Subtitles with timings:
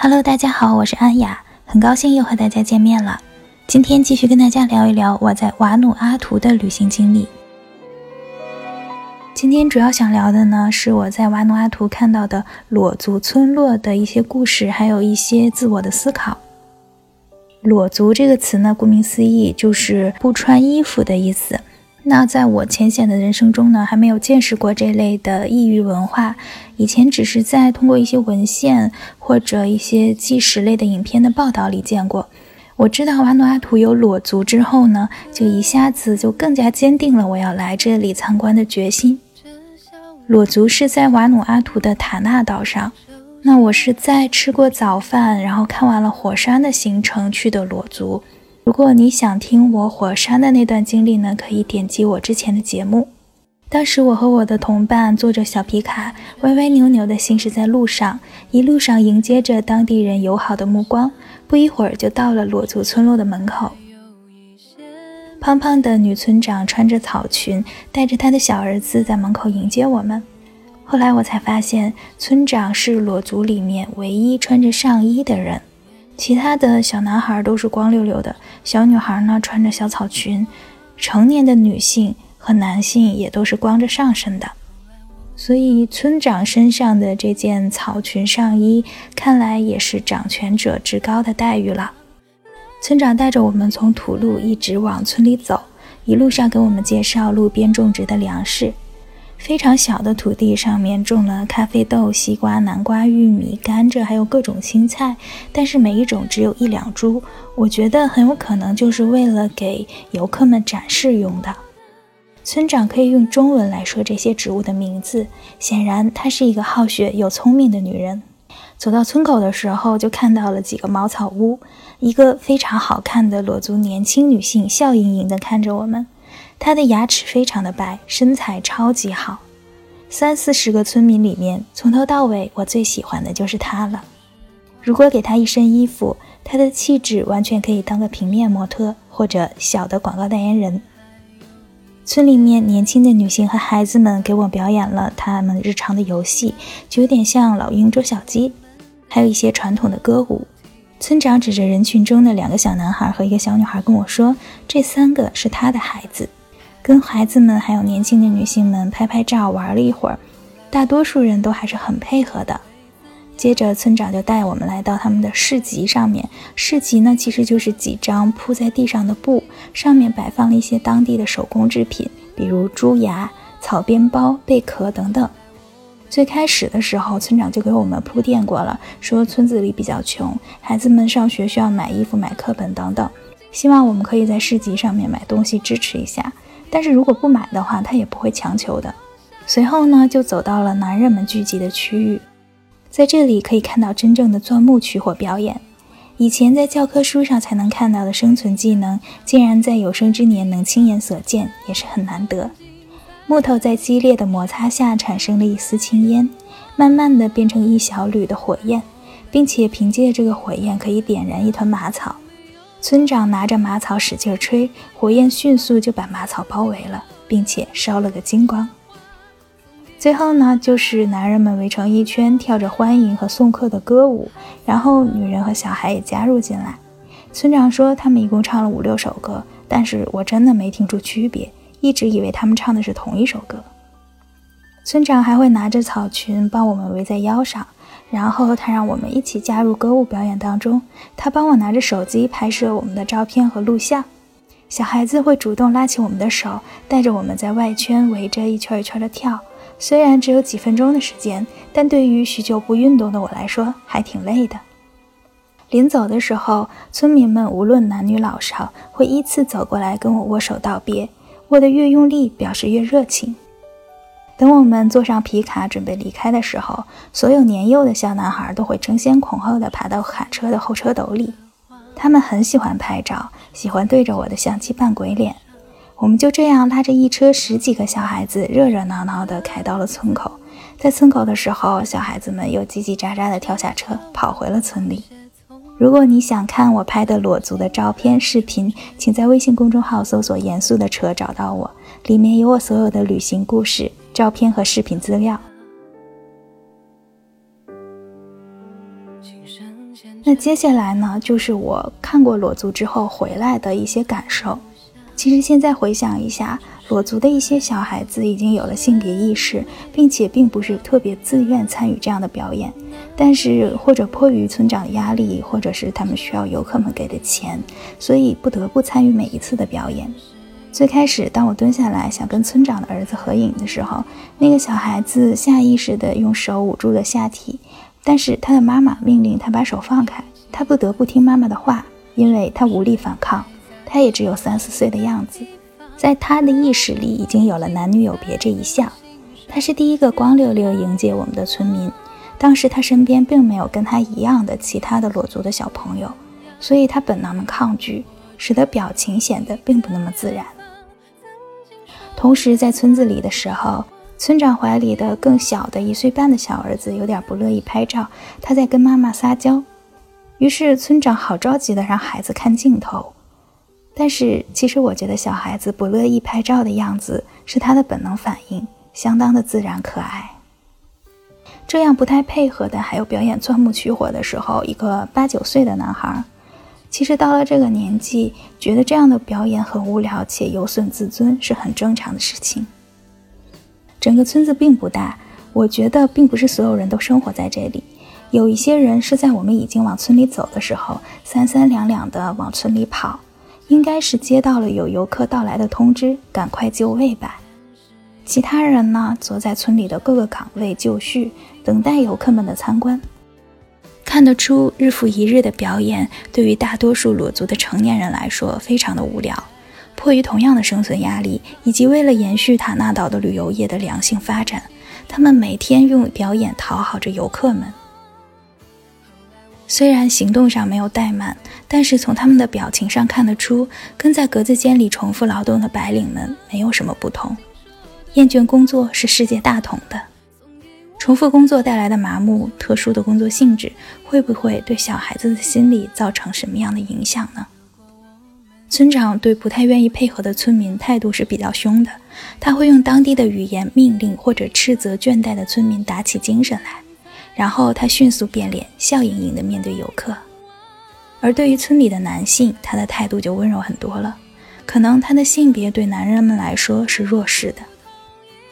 [0.00, 3.20] Hello，大家好，我是安雅，很高兴又和大家见面了。
[3.66, 7.26] 今天继续跟大家聊一聊我在瓦努阿图的旅行经历。
[9.34, 16.38] 今天主要想聊的呢，是我在瓦努阿图看到的裸族村落的一些故事，还有一些自我的思考。
[17.62, 21.58] 裸族这个词呢，顾名思义就是不穿衣服的意思。
[22.08, 26.34] 那在我浅显的人生中呢，还没有见识过这类的异域文化，
[26.78, 32.26] 以前只是在通过一些文献或者一些纪实类的影片的报道里见过。
[32.76, 39.20] 我知道瓦努阿图有裸族之后呢，就一下子就更加坚定了我要来这里参观的决心。
[40.26, 42.90] 裸族是在瓦努阿图的塔纳岛上，
[43.42, 48.22] 那我是在吃过早饭，然后看完了火山的行程去的裸族。
[48.68, 53.08] 如果你想听我火山的那段经历呢，可以点击我之前的节目。
[53.70, 61.10] 当时我和我的同伴坐着小皮卡，歪歪扭扭地行驶在路上，一路上迎接着当地人友好的目光。
[61.46, 63.72] 不一会儿就到了裸族村落的门口。
[65.40, 70.22] 胖胖的女村长穿着草裙，带着她的小儿子在门口迎接我们。
[70.84, 75.58] 后来我才发现，村长是裸族里面唯一穿着上衣的人，
[76.18, 80.44] 其他的小男孩都是光溜溜的，小女孩呢穿着小草裙，
[80.96, 84.50] 成年的女性和男性也都是光着上身的。
[85.36, 91.92] 所以，村长身上的这件草裙上衣，看来也是掌权者至高的待遇了。
[92.82, 95.60] 村长带着我们从土路一直往村里走，
[96.04, 98.72] 一路上给我们介绍路边种植的粮食。
[99.38, 105.16] 非常小的土地上面种了咖啡豆、西瓜、南瓜、玉米、甘蔗，还有各种青菜，
[105.52, 107.22] 但是每一种只有一两株。
[107.54, 111.54] 我觉得很有可能就是为了给游客们展示用的。
[112.44, 115.26] 村长可以用中文来说这些植物的名字，
[115.58, 118.22] 显然她是一个好学又聪明的女人。
[118.76, 121.58] 走到村口的时候，就看到了几个茅草屋，
[122.00, 126.06] 一个非常好看的裸足年轻女性笑盈盈地看着我们，
[126.58, 129.38] 他的牙齿非常的白，身材超级好。
[130.10, 134.02] 三四十个村民里面，从头到尾我最喜欢的就是他了。
[134.82, 140.80] 如果给他一身衣服，他的气质完全可以当个平面模特或者小的广告代言人。
[142.06, 146.54] 村里面年轻的女性和孩子们给我表演了他们日常的游戏，
[146.88, 148.50] 就有点像老鹰捉小鸡，
[149.08, 150.46] 还有一些传统的歌舞。
[150.98, 154.34] 村长指着人群中的两个小男孩和一个小女孩跟我说
[154.66, 156.26] ：“这三个是他的孩子。”
[156.82, 160.18] 跟孩子们还有年轻的女性们拍拍照，玩了一会儿，
[160.70, 162.60] 大多数人都还是很配合的。
[163.36, 166.28] 接着，村长就带我们来到他们的市集上面。
[166.56, 175.30] 市集呢，其实就是几张铺在地上的布，上面摆放了一些当地的手工制品，比如猪牙、草编包、贝壳等等。
[176.10, 183.08] 最开始的时候，村长就给我们铺垫过了，说村子里比较穷，孩子们上学需要买衣服、买课本等等，
[183.52, 186.32] 希望我们可以在市集上面买东西支持一下。
[186.70, 188.94] 但是如果不买的话，他也不会强求的。
[189.46, 192.20] 随后呢，就走到了男人们聚集的区域。
[192.90, 195.60] 在这里可以看到真正的钻木取火表演。
[196.16, 202.50] 以前在教科书上才能看到的生存技能，竟然在有生之年能亲眼所见，也是很难得。
[203.26, 206.28] 木头在激烈的摩擦下产生了一丝青烟，
[206.76, 208.82] 慢慢的变成一小缕的火焰，
[209.30, 212.16] 并且凭借这个火焰可以点燃一团麻草。
[212.80, 218.68] 村长拿着马草使劲吹，火焰迅速就把马草包围了，并且烧了个精光。
[219.98, 224.30] 最后呢，就是男人们围成一圈，跳着欢迎和送客的歌舞，
[224.64, 226.78] 然后女人和小孩也加入进来。
[227.32, 233.62] 村长说他们一共唱了五六首歌，但是我真的没听出区别，一直以为他们唱的是同一首歌。
[234.84, 237.66] 村长还会拿着草裙帮我们围在腰上，
[238.10, 240.80] 然后他让我们一起加入歌舞表演当中。
[241.16, 244.04] 他帮我拿着手机拍摄我们的照片和录像。
[244.68, 249.38] 小孩子会主动拉起我们的手，带着我们在外圈围着一圈一圈的跳。
[249.78, 254.58] 虽然只有几分钟的时间，但对于许久不运动的我来说还挺累的。
[255.70, 261.08] 临走的时候，村民们无论男女老少，会依次走过来跟我握手道别，
[261.48, 263.36] 握得越用力，表示越热情。
[264.38, 271.34] 等我们坐上皮卡准备离开的时候，所有年幼的小男孩都会争先恐后地爬到卡车的后车斗里，
[271.96, 275.34] 他们很喜欢拍照，喜欢对着我的相机扮鬼脸。
[275.96, 280.30] 我们就这样拉着一车十几个小孩子，热热闹闹地开到了村口。
[280.78, 285.02] 在村口的时候，小孩子们又叽叽喳喳地跳下车，跑回了村里。
[285.76, 291.68] 如果你想看我拍的裸足的照片、视频，请在微信公众号搜索“严肃的车”找到我，
[292.04, 295.40] 里面有我所有的旅行故事、照片和视频资料。
[300.24, 304.58] 那接下来呢，就是我看过裸族之后回来的一些感受。
[305.14, 312.72] 其实现在回想一下，裸族的一些小孩子已经有了性别意识，并且并不是特别自愿参与这样的表演，
[313.14, 317.62] 但是或者迫于村长的压力，或者是他们需要游客们给的钱，
[318.00, 320.12] 所以不得不参与每一次的表演。
[320.78, 324.04] 最开始，当我蹲下来想跟村长的儿子合影的时候，
[324.38, 327.58] 那个小孩子下意识地用手捂住了下体。
[328.04, 330.22] 但是他的妈妈命令他把手放开，
[330.52, 331.84] 他不得不听妈妈的话，
[332.14, 333.44] 因为他无力反抗。
[333.84, 335.44] 他也只有三四岁的样子，
[335.96, 338.88] 在他的意识里已经有了男女有别这一项。
[339.48, 341.90] 他是第一个光溜溜迎接我们的村民。
[342.38, 346.08] 当时他身边并没有跟他一样的其他的裸族的小朋友，
[346.60, 348.04] 所以他本能的抗拒，
[348.36, 350.46] 使得表情显得并不那么自然。
[352.18, 353.84] 同时在村子里的时候。
[354.20, 358.04] 村长怀里的更小的一岁半的小儿子有点不乐意拍照，
[358.42, 359.62] 他在跟妈妈撒娇。
[360.38, 363.12] 于是村长好着急的让孩子看镜头。
[363.94, 370.28] 但是其实我觉得小孩子不乐意拍照的样子是他的本能反应，相当的自然可爱。
[371.68, 376.24] 这样不太配合的还有表演钻木取火的时候，一个八九岁的男孩。
[376.90, 382.66] 其实到了这个年纪，觉得这样的表演很无聊且有损自尊是很正常的事情。
[384.00, 385.18] 整个村子并不大，
[385.52, 387.82] 我觉得并不是所有人都生活在这里。
[388.30, 393.20] 有一些人是在我们已经往村里走的时候，三三两两的往村里跑，
[393.68, 397.40] 应该是接到了有游客到来的通知，赶快就位吧。
[398.24, 401.32] 其他人呢，则在村里的各个岗位就绪，
[401.64, 403.00] 等待游客们的参观。
[404.08, 409.44] 看得出，日复一日的表演对于大多数裸族的成年人来说，非常的无聊。
[409.94, 414.62] 迫于同样的生存压力，以及为了延续塔纳岛的旅游业的良性发展，
[415.06, 417.70] 他们每天用表演讨好着游客们。
[419.66, 421.36] 虽然行动上没有怠慢，
[421.68, 423.68] 但是从他们的表情上看得出，
[423.98, 427.36] 跟在格子间里重复劳动的白领们没有什么不同。
[428.14, 430.00] 厌倦工作是世界大同的，
[430.98, 433.72] 重复工作带来的麻木、特殊的工作性质，
[434.04, 437.46] 会不会对小孩子的心理造成什么样的影响呢？
[438.68, 441.90] 村长对不太愿意配合的村民态度是比较凶的，
[442.38, 446.72] 他会用当地的语言命令或者斥责倦怠的村民打起精神来，
[447.34, 450.14] 然后他迅速变脸，笑盈盈地面对游客。
[451.20, 454.14] 而对于村里的男性，他的态度就温柔很多了，
[454.66, 457.62] 可能他的性别对男人们来说是弱势的。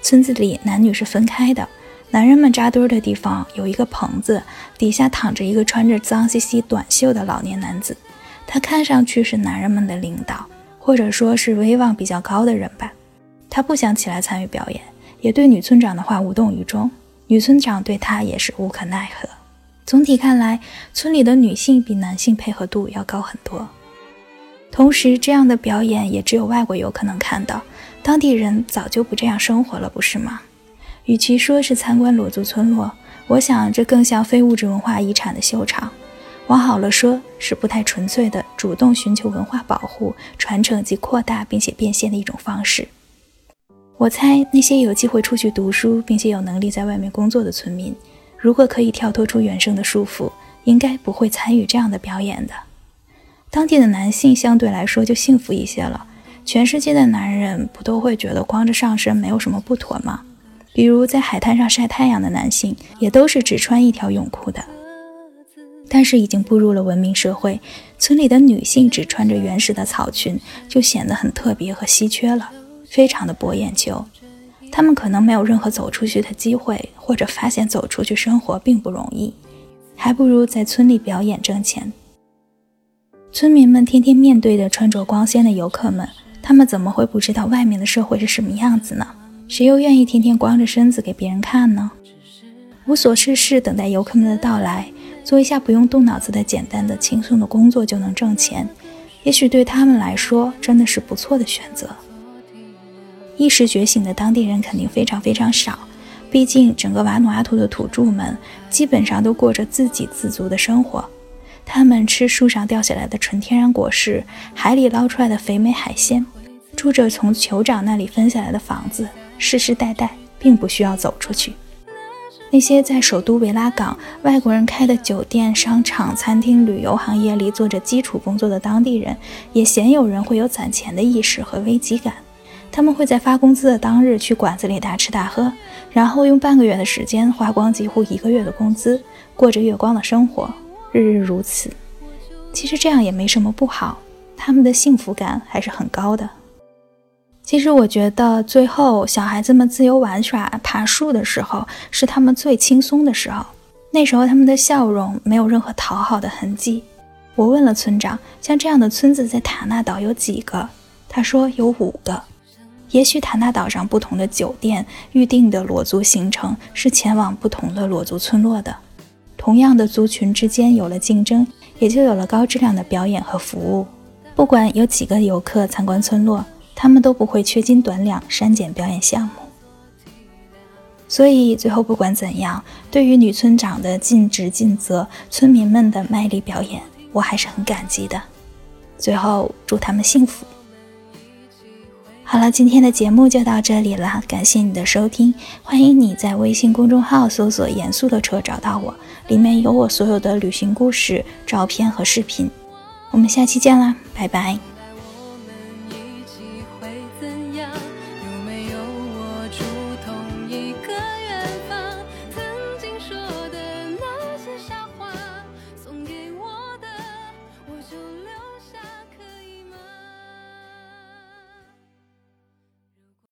[0.00, 1.68] 村子里男女是分开的，
[2.10, 4.42] 男人们扎堆的地方有一个棚子，
[4.78, 7.96] 底下躺着一个穿着脏兮兮短袖的老年男子。
[8.46, 10.46] 他看上去是男人们的领导，
[10.78, 12.92] 或者说是威望比较高的人吧。
[13.50, 14.80] 他不想起来参与表演，
[15.20, 16.90] 也对女村长的话无动于衷。
[17.26, 19.28] 女村长对他也是无可奈何。
[19.84, 20.60] 总体看来，
[20.94, 23.68] 村里的女性比男性配合度要高很多。
[24.70, 27.62] 同时，这样的表演也只有外国游客能看到，
[28.02, 30.40] 当地人早就不这样生活了，不是吗？
[31.06, 32.92] 与其说是参观裸族村落，
[33.28, 35.90] 我想这更像非物质文化遗产的秀场。
[36.48, 42.86] 往好了说，是不太纯粹的主动寻求文化保护、传承及扩大，并且变现的一种方式。
[43.96, 47.94] 我猜那些有机会出去读书，并且有能力在外面工作的村民，
[48.36, 50.30] 如果可以跳脱出原生的束缚，
[50.64, 52.52] 应该不会参与这样的表演的。
[53.50, 56.06] 当地的男性相对来说就幸福一些了。
[56.44, 60.22] 全世界的男人不都会觉得光着上身没有什么不妥吗？
[60.76, 64.62] 比如在海滩上晒太阳的男性，也都是只穿一条泳裤的。
[65.88, 67.58] 但是已经步入了文明社会，
[67.98, 72.50] 村里的女性只穿着原始的草裙，就显得很特别和稀缺了，
[72.86, 74.04] 非常的博眼球。
[74.70, 79.32] 她们可能没有任何走出去的机会，或者发现走出去生活并不容易，
[79.96, 81.90] 还不如在村里表演挣钱。
[83.32, 86.06] 村民们天天面对的穿着光鲜的游客们，
[86.42, 89.06] 他们怎么会不知道外面的社会是什么样子呢？
[89.48, 91.90] 谁又愿意天天光着身子给别人看呢？
[92.86, 94.86] 无所事事，等待游客们的到来。
[95.24, 98.68] 做一下不用动脑子的简单的、轻松的工作就能挣钱，
[99.24, 101.88] 也许对他们来说真的是不错的选择。
[103.36, 105.78] 意识觉醒的当地人肯定非常非常少，
[106.30, 108.36] 毕竟整个瓦努阿图的土著们
[108.70, 111.04] 基本上都过着自给自足的生活。
[111.64, 114.22] 他们吃树上掉下来的纯天然果实，
[114.54, 116.24] 海里捞出来的肥美海鲜，
[116.76, 121.52] 住着从酋长那里分下来的房子，世世代代并不需要走出去。
[122.50, 129.16] 那些在首都维拉港外国人开的酒店、商场、餐厅、旅游行业里做着基础工作的当地人，
[129.52, 132.14] 也鲜有人会有攒钱的意识和危机感。
[132.70, 135.52] 他们会在发工资的当日去馆子里大吃大喝，
[135.90, 139.02] 然后用半个月的时间花光几乎一个月的工资，
[139.34, 140.48] 过着月光的生活。
[140.92, 141.70] 日日如此。
[142.52, 143.98] 其实这样也没什么不好，
[144.36, 146.28] 他们的幸福感还是很高的。
[147.46, 153.46] 其实我觉得，最后小孩子们自由玩耍、爬树的时候，是他们最轻松的时候。
[153.92, 156.82] 那时候他们的笑容没有任何讨好的痕迹。
[157.36, 160.68] 我问了村长，像这样的村子在塔纳岛有几个？
[161.08, 162.20] 他说有五个。
[162.90, 168.74] 也许塔纳岛上不同的酒店预定的裸族行程是前往不同的裸族村落的。
[169.36, 171.46] 同样的族群之间有了竞争，
[171.78, 173.86] 也就有了高质量的表演和服务。
[174.34, 176.44] 不管有几个游客参观村落。
[176.76, 179.30] 他们都不会缺斤短两删减表演项目，
[181.08, 188.22] 所以最后不管怎样，对于女村长的尽职尽责，村民们的卖力表演，我还是很感激的。
[188.98, 190.46] 最后祝他们幸福。
[192.22, 198.92] 好了，今天的节目就到这里了，感谢你的收听，欢迎你在微信公众号搜索“严肃的车”找到我，
[199.28, 202.50] 里面有我所有的旅行故事、照片和视频。
[203.12, 204.75] 我们下期见啦，拜拜。